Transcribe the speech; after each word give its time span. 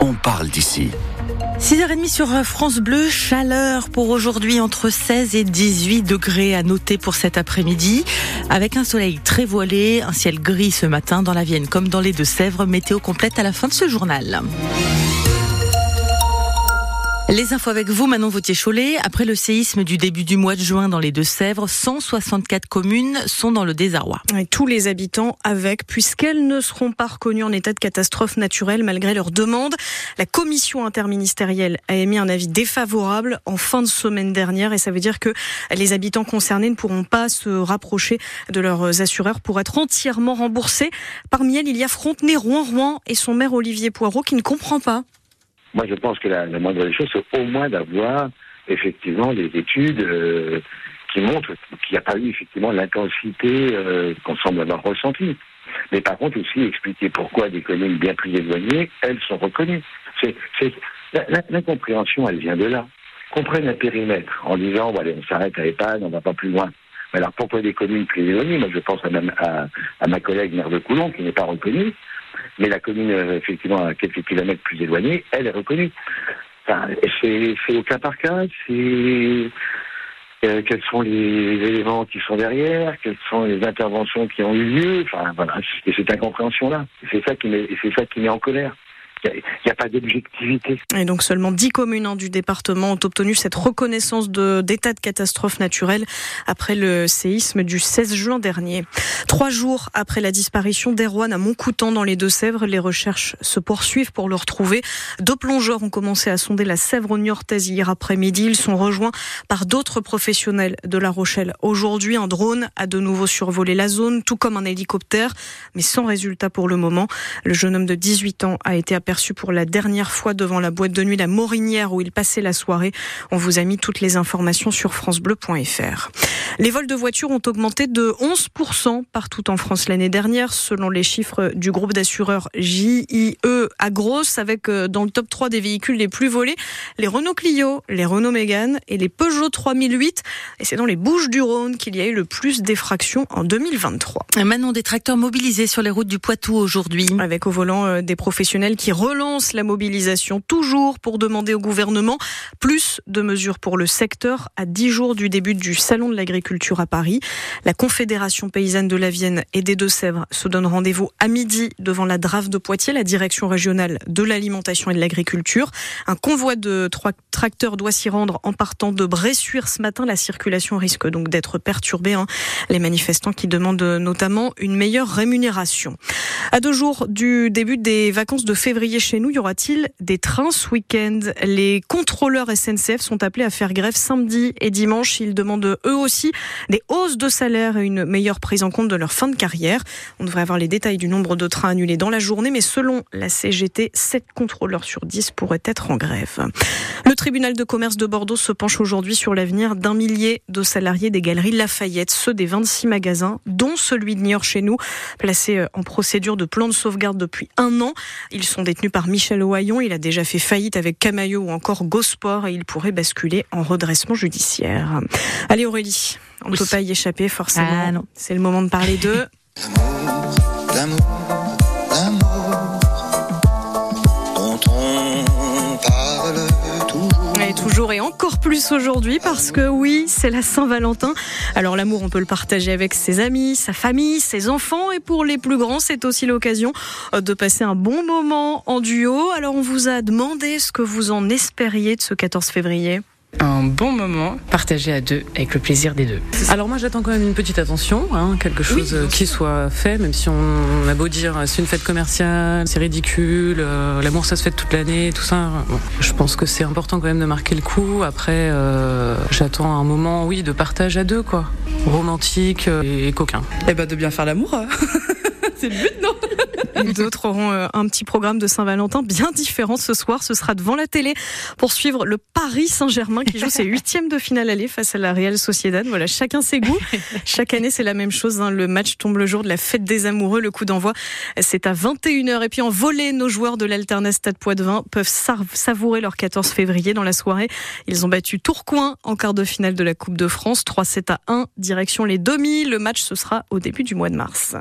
On 0.00 0.14
parle 0.14 0.48
d'ici. 0.48 0.90
6h30 1.58 2.08
sur 2.08 2.28
France 2.44 2.78
Bleu, 2.78 3.08
chaleur 3.08 3.88
pour 3.88 4.10
aujourd'hui 4.10 4.60
entre 4.60 4.90
16 4.90 5.34
et 5.34 5.44
18 5.44 6.02
degrés 6.02 6.54
à 6.54 6.62
noter 6.62 6.98
pour 6.98 7.14
cet 7.14 7.38
après-midi, 7.38 8.04
avec 8.50 8.76
un 8.76 8.84
soleil 8.84 9.18
très 9.22 9.44
voilé, 9.44 10.02
un 10.02 10.12
ciel 10.12 10.40
gris 10.40 10.70
ce 10.70 10.86
matin 10.86 11.22
dans 11.22 11.32
la 11.32 11.44
Vienne 11.44 11.68
comme 11.68 11.88
dans 11.88 12.00
les 12.00 12.12
Deux-Sèvres, 12.12 12.66
météo 12.66 12.98
complète 12.98 13.38
à 13.38 13.42
la 13.42 13.52
fin 13.52 13.68
de 13.68 13.72
ce 13.72 13.88
journal. 13.88 14.42
Les 17.28 17.52
infos 17.52 17.70
avec 17.70 17.88
vous, 17.90 18.06
Manon 18.06 18.28
Vautier-Cholet. 18.28 18.98
Après 19.02 19.24
le 19.24 19.34
séisme 19.34 19.82
du 19.82 19.98
début 19.98 20.22
du 20.22 20.36
mois 20.36 20.54
de 20.54 20.60
juin 20.60 20.88
dans 20.88 21.00
les 21.00 21.10
Deux-Sèvres, 21.10 21.68
164 21.68 22.68
communes 22.68 23.18
sont 23.26 23.50
dans 23.50 23.64
le 23.64 23.74
désarroi. 23.74 24.22
Et 24.38 24.46
tous 24.46 24.64
les 24.64 24.86
habitants 24.86 25.36
avec, 25.42 25.88
puisqu'elles 25.88 26.46
ne 26.46 26.60
seront 26.60 26.92
pas 26.92 27.08
reconnues 27.08 27.42
en 27.42 27.50
état 27.50 27.72
de 27.72 27.80
catastrophe 27.80 28.36
naturelle 28.36 28.84
malgré 28.84 29.12
leur 29.12 29.32
demande. 29.32 29.74
La 30.18 30.24
commission 30.24 30.86
interministérielle 30.86 31.80
a 31.88 31.96
émis 31.96 32.18
un 32.18 32.28
avis 32.28 32.46
défavorable 32.46 33.40
en 33.44 33.56
fin 33.56 33.82
de 33.82 33.88
semaine 33.88 34.32
dernière 34.32 34.72
et 34.72 34.78
ça 34.78 34.92
veut 34.92 35.00
dire 35.00 35.18
que 35.18 35.34
les 35.74 35.92
habitants 35.92 36.24
concernés 36.24 36.70
ne 36.70 36.76
pourront 36.76 37.02
pas 37.02 37.28
se 37.28 37.48
rapprocher 37.48 38.18
de 38.50 38.60
leurs 38.60 39.00
assureurs 39.00 39.40
pour 39.40 39.58
être 39.58 39.78
entièrement 39.78 40.34
remboursés. 40.34 40.92
Parmi 41.30 41.56
elles, 41.56 41.66
il 41.66 41.76
y 41.76 41.82
a 41.82 41.88
Frontenay-Rouen-Rouen 41.88 43.00
et 43.08 43.16
son 43.16 43.34
maire 43.34 43.52
Olivier 43.52 43.90
Poirot 43.90 44.22
qui 44.22 44.36
ne 44.36 44.42
comprend 44.42 44.78
pas. 44.78 45.02
Moi, 45.76 45.84
je 45.86 45.94
pense 45.94 46.18
que 46.18 46.28
la, 46.28 46.46
moindre 46.46 46.86
des 46.86 46.92
choses, 46.94 47.08
c'est 47.12 47.38
au 47.38 47.44
moins 47.44 47.68
d'avoir 47.68 48.30
effectivement 48.66 49.34
des 49.34 49.50
études 49.52 50.02
euh, 50.02 50.60
qui 51.12 51.20
montrent 51.20 51.52
qu'il 51.52 51.92
n'y 51.92 51.98
a 51.98 52.00
pas 52.00 52.16
eu 52.16 52.30
effectivement 52.30 52.72
l'intensité 52.72 53.68
euh, 53.72 54.14
qu'on 54.24 54.36
semble 54.36 54.62
avoir 54.62 54.82
ressentie. 54.82 55.36
Mais 55.92 56.00
par 56.00 56.16
contre 56.16 56.40
aussi 56.40 56.62
expliquer 56.62 57.10
pourquoi 57.10 57.50
des 57.50 57.60
communes 57.60 57.98
bien 57.98 58.14
plus 58.14 58.34
éloignées, 58.34 58.90
elles 59.02 59.20
sont 59.28 59.36
reconnues. 59.36 59.82
C'est, 60.22 60.34
l'incompréhension, 61.50 62.26
elle 62.26 62.38
vient 62.38 62.56
de 62.56 62.64
là. 62.64 62.86
Qu'on 63.32 63.42
un 63.42 63.74
périmètre 63.74 64.42
en 64.46 64.56
disant, 64.56 64.94
on 64.94 65.22
s'arrête 65.28 65.58
à 65.58 65.66
EHPAD, 65.66 66.02
on 66.02 66.06
ne 66.06 66.12
va 66.12 66.22
pas 66.22 66.32
plus 66.32 66.52
loin. 66.52 66.70
Mais 67.12 67.20
alors 67.20 67.32
pourquoi 67.34 67.60
des 67.60 67.74
communes 67.74 68.06
plus 68.06 68.30
éloignées? 68.30 68.56
Moi, 68.56 68.70
je 68.72 68.78
pense 68.78 69.00
à, 69.04 69.66
à 70.00 70.08
ma 70.08 70.20
collègue 70.20 70.54
maire 70.54 70.70
de 70.70 70.78
Coulon, 70.78 71.10
qui 71.10 71.22
n'est 71.22 71.32
pas 71.32 71.44
reconnue 71.44 71.92
mais 72.58 72.68
la 72.68 72.80
commune, 72.80 73.10
euh, 73.10 73.36
effectivement, 73.36 73.84
à 73.86 73.94
quelques 73.94 74.24
kilomètres 74.26 74.62
plus 74.62 74.80
éloignée, 74.82 75.24
elle 75.32 75.46
est 75.46 75.50
reconnue. 75.50 75.90
C'est 77.22 77.76
au 77.76 77.82
cas 77.82 77.98
par 77.98 78.16
cas, 78.18 78.42
c'est 78.66 79.50
euh, 80.44 80.62
quels 80.62 80.82
sont 80.90 81.00
les 81.00 81.10
éléments 81.10 82.04
qui 82.04 82.20
sont 82.20 82.36
derrière, 82.36 82.96
quelles 83.02 83.16
sont 83.30 83.44
les 83.44 83.64
interventions 83.64 84.26
qui 84.28 84.42
ont 84.42 84.54
eu 84.54 84.64
lieu. 84.64 85.02
Enfin, 85.04 85.32
voilà, 85.34 85.58
c'est 85.84 85.94
cette 85.94 86.12
incompréhension-là. 86.12 86.86
C'est 87.10 87.22
ça 87.26 87.34
qui 87.34 87.50
c'est 87.82 87.92
ça 87.96 88.04
qui 88.06 88.20
met 88.20 88.28
en 88.28 88.38
colère. 88.38 88.74
Il 89.34 89.42
n'y 89.66 89.72
a, 89.72 89.74
pas 89.74 89.88
d'objectivité. 89.88 90.80
Et 90.96 91.04
donc 91.04 91.22
seulement 91.22 91.52
10 91.52 91.70
communes 91.70 92.06
du 92.16 92.30
département 92.30 92.92
ont 92.92 92.98
obtenu 93.02 93.34
cette 93.34 93.54
reconnaissance 93.54 94.30
d'état 94.30 94.92
de, 94.92 95.00
catastrophe 95.00 95.60
naturelle 95.60 96.04
après 96.46 96.74
le 96.74 97.06
séisme 97.08 97.62
du 97.62 97.78
16 97.78 98.14
juin 98.14 98.38
dernier. 98.38 98.84
Trois 99.28 99.50
jours 99.50 99.88
après 99.94 100.20
la 100.20 100.30
disparition 100.30 100.92
d'Erwan 100.92 101.32
à 101.32 101.38
Montcoutan 101.38 101.92
dans 101.92 102.04
les 102.04 102.16
Deux-Sèvres, 102.16 102.66
les 102.66 102.78
recherches 102.78 103.36
se 103.40 103.60
poursuivent 103.60 104.12
pour 104.12 104.28
le 104.28 104.36
retrouver. 104.36 104.82
Deux 105.20 105.36
plongeurs 105.36 105.82
ont 105.82 105.90
commencé 105.90 106.30
à 106.30 106.36
sonder 106.36 106.64
la 106.64 106.76
Sèvre 106.76 107.18
niortaise 107.18 107.68
hier 107.68 107.90
après-midi. 107.90 108.44
Ils 108.46 108.56
sont 108.56 108.76
rejoints 108.76 109.12
par 109.48 109.66
d'autres 109.66 110.00
professionnels 110.00 110.76
de 110.84 110.98
La 110.98 111.10
Rochelle. 111.10 111.54
Aujourd'hui, 111.62 112.16
un 112.16 112.28
drone 112.28 112.68
a 112.76 112.86
de 112.86 113.00
nouveau 113.00 113.26
survolé 113.26 113.74
la 113.74 113.88
zone, 113.88 114.22
tout 114.22 114.36
comme 114.36 114.56
un 114.56 114.64
hélicoptère, 114.64 115.32
mais 115.74 115.82
sans 115.82 116.04
résultat 116.04 116.50
pour 116.50 116.68
le 116.68 116.76
moment. 116.76 117.08
Le 117.44 117.54
jeune 117.54 117.76
homme 117.76 117.86
de 117.86 117.94
18 117.94 118.44
ans 118.44 118.58
a 118.64 118.76
été 118.76 118.94
aperçu 118.94 119.15
pour 119.34 119.52
la 119.52 119.64
dernière 119.64 120.10
fois 120.10 120.34
devant 120.34 120.60
la 120.60 120.70
boîte 120.70 120.92
de 120.92 121.02
nuit 121.02 121.16
La 121.16 121.26
Morinière 121.26 121.92
où 121.92 122.00
il 122.00 122.12
passait 122.12 122.40
la 122.40 122.52
soirée. 122.52 122.92
On 123.30 123.36
vous 123.36 123.58
a 123.58 123.64
mis 123.64 123.78
toutes 123.78 124.00
les 124.00 124.16
informations 124.16 124.70
sur 124.70 124.94
francebleu.fr. 124.94 126.10
Les 126.58 126.70
vols 126.70 126.86
de 126.86 126.94
voitures 126.94 127.30
ont 127.30 127.42
augmenté 127.46 127.86
de 127.86 128.14
11% 128.20 129.04
partout 129.12 129.50
en 129.50 129.56
France 129.56 129.88
l'année 129.88 130.08
dernière, 130.08 130.52
selon 130.52 130.90
les 130.90 131.02
chiffres 131.02 131.52
du 131.54 131.72
groupe 131.72 131.92
d'assureurs 131.92 132.48
JIE 132.54 133.36
Agros, 133.78 134.38
avec 134.38 134.68
euh, 134.68 134.88
dans 134.88 135.04
le 135.04 135.10
top 135.10 135.28
3 135.28 135.48
des 135.48 135.60
véhicules 135.60 135.96
les 135.96 136.08
plus 136.08 136.28
volés, 136.28 136.56
les 136.98 137.06
Renault 137.06 137.34
Clio, 137.34 137.82
les 137.88 138.04
Renault 138.04 138.30
Mégane 138.30 138.80
et 138.88 138.96
les 138.96 139.08
Peugeot 139.08 139.48
3008. 139.48 140.22
Et 140.60 140.64
c'est 140.64 140.76
dans 140.76 140.86
les 140.86 140.96
Bouches 140.96 141.28
du 141.28 141.40
Rhône 141.40 141.76
qu'il 141.76 141.96
y 141.96 142.00
a 142.00 142.06
eu 142.06 142.14
le 142.14 142.24
plus 142.24 142.62
d'effractions 142.62 143.26
en 143.30 143.44
2023. 143.44 144.26
Maintenant, 144.44 144.72
des 144.72 144.82
tracteurs 144.82 145.16
mobilisés 145.16 145.66
sur 145.66 145.82
les 145.82 145.90
routes 145.90 146.08
du 146.08 146.18
Poitou 146.18 146.54
aujourd'hui. 146.54 147.08
Avec 147.18 147.46
au 147.46 147.50
volant 147.50 147.86
euh, 147.86 148.02
des 148.02 148.16
professionnels 148.16 148.76
qui 148.76 148.92
relance 148.92 149.52
la 149.52 149.62
mobilisation 149.62 150.40
toujours 150.40 150.98
pour 150.98 151.18
demander 151.18 151.54
au 151.54 151.60
gouvernement 151.60 152.18
plus 152.60 153.00
de 153.06 153.22
mesures 153.22 153.58
pour 153.58 153.76
le 153.76 153.86
secteur 153.86 154.48
à 154.56 154.66
10 154.66 154.90
jours 154.90 155.14
du 155.14 155.28
début 155.28 155.54
du 155.54 155.74
Salon 155.74 156.08
de 156.08 156.16
l'agriculture 156.26 156.80
à 156.80 156.86
Paris. 156.86 157.20
La 157.64 157.74
Confédération 157.74 158.48
paysanne 158.48 158.88
de 158.88 158.96
la 158.96 159.10
Vienne 159.10 159.44
et 159.52 159.62
des 159.62 159.76
Deux-Sèvres 159.76 160.26
se 160.30 160.48
donne 160.48 160.66
rendez-vous 160.66 161.10
à 161.20 161.28
midi 161.28 161.70
devant 161.78 162.04
la 162.04 162.18
Drave 162.18 162.48
de 162.48 162.58
Poitiers, 162.58 162.92
la 162.92 163.04
direction 163.04 163.48
régionale 163.48 163.98
de 164.06 164.22
l'alimentation 164.22 164.90
et 164.90 164.94
de 164.94 165.00
l'agriculture. 165.00 165.70
Un 166.06 166.16
convoi 166.16 166.56
de 166.56 166.88
trois 166.90 167.12
tracteurs 167.30 167.76
doit 167.76 167.92
s'y 167.92 168.08
rendre 168.08 168.40
en 168.42 168.52
partant 168.52 168.92
de 168.92 169.06
Bressuire 169.06 169.68
ce 169.68 169.82
matin. 169.82 170.04
La 170.06 170.16
circulation 170.16 170.78
risque 170.78 171.06
donc 171.08 171.28
d'être 171.28 171.58
perturbée. 171.58 172.14
Hein. 172.14 172.26
Les 172.70 172.78
manifestants 172.78 173.32
qui 173.32 173.46
demandent 173.46 173.82
notamment 173.82 174.52
une 174.58 174.74
meilleure 174.74 175.08
rémunération. 175.08 175.96
À 176.50 176.60
deux 176.60 176.72
jours 176.72 177.06
du 177.08 177.50
début 177.50 177.78
des 177.78 178.10
vacances 178.10 178.44
de 178.44 178.54
février, 178.54 178.98
chez 179.00 179.20
nous, 179.20 179.30
y 179.30 179.38
aura-t-il 179.38 179.88
des 180.00 180.18
trains 180.18 180.50
ce 180.50 180.70
week-end? 180.70 181.20
Les 181.42 181.82
contrôleurs 181.88 182.48
SNCF 182.54 183.00
sont 183.00 183.22
appelés 183.22 183.44
à 183.44 183.50
faire 183.50 183.72
grève 183.72 183.96
samedi 183.96 184.54
et 184.60 184.70
dimanche. 184.70 185.20
Ils 185.20 185.34
demandent 185.34 185.78
eux 185.86 185.96
aussi 185.96 186.15
des 186.68 186.82
hausses 186.88 187.16
de 187.16 187.28
salaire 187.28 187.76
et 187.76 187.84
une 187.84 188.04
meilleure 188.04 188.40
prise 188.40 188.62
en 188.62 188.70
compte 188.70 188.88
de 188.88 188.96
leur 188.96 189.12
fin 189.12 189.28
de 189.28 189.36
carrière. 189.36 189.82
On 190.18 190.24
devrait 190.24 190.42
avoir 190.42 190.58
les 190.58 190.68
détails 190.68 190.98
du 190.98 191.08
nombre 191.08 191.36
de 191.36 191.46
trains 191.46 191.70
annulés 191.70 191.96
dans 191.96 192.10
la 192.10 192.18
journée, 192.18 192.50
mais 192.50 192.60
selon 192.60 193.02
la 193.12 193.28
CGT, 193.28 193.90
7 193.94 194.24
contrôleurs 194.34 194.84
sur 194.84 195.04
10 195.04 195.30
pourraient 195.32 195.62
être 195.64 195.90
en 195.90 195.96
grève. 195.96 196.46
Le 197.04 197.14
tribunal 197.14 197.54
de 197.54 197.64
commerce 197.64 197.96
de 197.96 198.06
Bordeaux 198.06 198.36
se 198.36 198.52
penche 198.52 198.80
aujourd'hui 198.80 199.14
sur 199.14 199.34
l'avenir 199.34 199.76
d'un 199.76 199.94
millier 199.94 200.42
de 200.48 200.62
salariés 200.62 201.10
des 201.10 201.20
galeries 201.20 201.52
Lafayette, 201.52 202.10
ceux 202.10 202.34
des 202.34 202.46
26 202.46 202.86
magasins, 202.86 203.40
dont 203.46 203.76
celui 203.76 204.16
de 204.16 204.20
Niort 204.20 204.44
chez 204.44 204.62
nous, 204.62 204.76
placé 205.18 205.66
en 205.72 205.82
procédure 205.82 206.36
de 206.36 206.44
plan 206.44 206.68
de 206.68 206.72
sauvegarde 206.72 207.18
depuis 207.18 207.48
un 207.56 207.80
an. 207.80 207.94
Ils 208.30 208.44
sont 208.44 208.62
détenus 208.62 208.92
par 208.92 209.08
Michel 209.08 209.42
Ohaillon. 209.42 209.80
Il 209.80 209.92
a 209.92 209.98
déjà 209.98 210.24
fait 210.24 210.38
faillite 210.38 210.76
avec 210.76 210.98
Camaillot 210.98 211.42
ou 211.42 211.50
encore 211.50 211.84
Gosport 211.84 212.46
et 212.46 212.52
il 212.52 212.64
pourrait 212.64 212.92
basculer 212.92 213.44
en 213.52 213.62
redressement 213.62 214.14
judiciaire. 214.14 215.00
Allez 215.48 215.66
Aurélie, 215.66 216.05
on 216.44 216.50
ne 216.50 216.56
peut 216.56 216.66
pas 216.66 216.80
y 216.80 216.90
échapper 216.90 217.28
forcément. 217.28 217.66
Ah, 217.70 218.00
C'est 218.14 218.34
le 218.34 218.40
moment 218.40 218.62
de 218.62 218.68
parler 218.68 218.96
de... 218.96 219.26
toujours 227.56 227.92
et 227.92 228.00
encore 228.00 228.38
plus 228.38 228.70
aujourd'hui 228.72 229.18
parce 229.18 229.50
que 229.50 229.68
oui, 229.68 230.04
c'est 230.06 230.30
la 230.30 230.42
Saint-Valentin. 230.42 231.14
Alors 231.54 231.76
l'amour, 231.76 232.02
on 232.02 232.08
peut 232.08 232.18
le 232.18 232.26
partager 232.26 232.70
avec 232.70 232.94
ses 232.94 233.18
amis, 233.20 233.56
sa 233.56 233.72
famille, 233.72 234.20
ses 234.20 234.48
enfants 234.48 234.92
et 234.92 235.00
pour 235.00 235.24
les 235.24 235.38
plus 235.38 235.58
grands, 235.58 235.80
c'est 235.80 236.04
aussi 236.04 236.26
l'occasion 236.26 236.72
euh, 237.14 237.20
de 237.20 237.34
passer 237.34 237.64
un 237.64 237.74
bon 237.74 238.04
moment 238.04 238.62
en 238.66 238.80
duo. 238.80 239.30
Alors 239.30 239.54
on 239.54 239.62
vous 239.62 239.88
a 239.88 240.02
demandé 240.02 240.58
ce 240.58 240.70
que 240.70 240.82
vous 240.82 241.10
en 241.10 241.28
espériez 241.28 241.96
de 241.96 242.02
ce 242.02 242.14
14 242.14 242.46
février 242.46 243.00
un 243.40 243.62
bon 243.62 243.92
moment 243.92 244.36
partagé 244.50 244.92
à 244.92 245.00
deux 245.00 245.22
avec 245.34 245.54
le 245.54 245.60
plaisir 245.60 245.94
des 245.94 246.06
deux. 246.06 246.20
Alors 246.48 246.68
moi 246.68 246.78
j'attends 246.78 247.02
quand 247.02 247.10
même 247.10 247.22
une 247.22 247.34
petite 247.34 247.58
attention, 247.58 248.08
hein, 248.12 248.36
quelque 248.40 248.62
chose 248.62 248.96
qui 249.10 249.26
soit 249.26 249.70
fait, 249.70 249.98
même 249.98 250.12
si 250.12 250.28
on 250.28 250.88
a 250.88 250.94
beau 250.94 251.08
dire 251.08 251.42
c'est 251.46 251.62
une 251.62 251.68
fête 251.68 251.82
commerciale, 251.82 252.66
c'est 252.66 252.78
ridicule, 252.78 253.58
euh, 253.60 254.02
l'amour 254.02 254.24
ça 254.24 254.36
se 254.36 254.42
fait 254.42 254.50
toute 254.50 254.72
l'année, 254.72 255.10
tout 255.14 255.22
ça. 255.22 255.50
je 256.00 256.12
pense 256.12 256.36
que 256.36 256.46
c'est 256.46 256.64
important 256.64 257.00
quand 257.00 257.06
même 257.06 257.20
de 257.20 257.26
marquer 257.26 257.54
le 257.54 257.62
coup. 257.62 258.02
Après 258.02 258.50
euh, 258.50 259.16
j'attends 259.30 259.78
un 259.78 259.84
moment, 259.84 260.26
oui, 260.26 260.42
de 260.42 260.52
partage 260.52 260.96
à 260.96 261.04
deux 261.04 261.22
quoi, 261.22 261.50
romantique 261.86 262.68
et 262.82 263.12
coquin. 263.12 263.40
Et 263.60 263.62
eh 263.62 263.74
bah 263.74 263.84
ben, 263.84 263.86
de 263.86 263.96
bien 263.96 264.10
faire 264.10 264.24
l'amour. 264.24 264.54
C'est 265.58 265.68
le 265.68 265.74
but 265.74 266.02
non 266.02 266.14
D'autres 266.94 267.26
auront 267.26 267.52
euh, 267.52 267.68
un 267.72 267.88
petit 267.88 268.04
programme 268.04 268.38
de 268.38 268.46
Saint-Valentin 268.46 269.02
bien 269.02 269.30
différent 269.32 269.76
ce 269.76 269.94
soir. 269.94 270.22
Ce 270.22 270.34
sera 270.34 270.54
devant 270.54 270.76
la 270.76 270.86
télé 270.86 271.14
pour 271.56 271.72
suivre 271.72 272.04
le 272.04 272.18
Paris 272.18 272.68
Saint-Germain 272.68 273.24
qui 273.24 273.38
joue 273.38 273.48
ses 273.48 273.64
huitièmes 273.64 274.08
de 274.08 274.18
finale 274.18 274.50
aller 274.50 274.68
face 274.68 274.94
à 274.94 274.98
la 274.98 275.12
Real 275.12 275.38
Sociedad. 275.38 275.86
Voilà, 275.86 276.06
chacun 276.06 276.42
ses 276.42 276.60
goûts. 276.60 276.78
Chaque 277.24 277.54
année, 277.54 277.70
c'est 277.70 277.82
la 277.82 277.94
même 277.94 278.10
chose. 278.10 278.40
Hein. 278.40 278.50
Le 278.50 278.68
match 278.68 278.98
tombe 278.98 279.16
le 279.16 279.26
jour 279.26 279.42
de 279.42 279.48
la 279.48 279.56
fête 279.56 279.84
des 279.84 280.06
amoureux. 280.06 280.40
Le 280.40 280.50
coup 280.50 280.64
d'envoi, 280.64 280.92
c'est 281.40 281.66
à 281.66 281.72
21h. 281.72 282.44
Et 282.44 282.48
puis 282.48 282.62
en 282.62 282.70
volée, 282.70 283.12
nos 283.12 283.28
joueurs 283.28 283.56
de 283.56 283.64
l'Alternat 283.64 284.12
Stade 284.12 284.38
Poitvin 284.38 284.84
peuvent 284.90 285.08
savourer 285.08 286.00
leur 286.00 286.16
14 286.16 286.48
février 286.48 286.94
dans 286.94 287.02
la 287.02 287.12
soirée. 287.12 287.48
Ils 287.86 288.04
ont 288.04 288.08
battu 288.08 288.38
Tourcoing 288.38 288.96
en 289.02 289.16
quart 289.16 289.34
de 289.34 289.44
finale 289.44 289.74
de 289.74 289.84
la 289.84 289.94
Coupe 289.94 290.16
de 290.16 290.28
France. 290.28 290.62
3-7 290.64 291.12
à 291.12 291.20
1, 291.28 291.46
direction 291.56 292.04
les 292.04 292.18
demi. 292.18 292.64
Le 292.64 292.78
match, 292.78 293.02
ce 293.02 293.14
sera 293.14 293.44
au 293.50 293.60
début 293.60 293.82
du 293.82 293.94
mois 293.94 294.10
de 294.10 294.16
mars. 294.16 294.56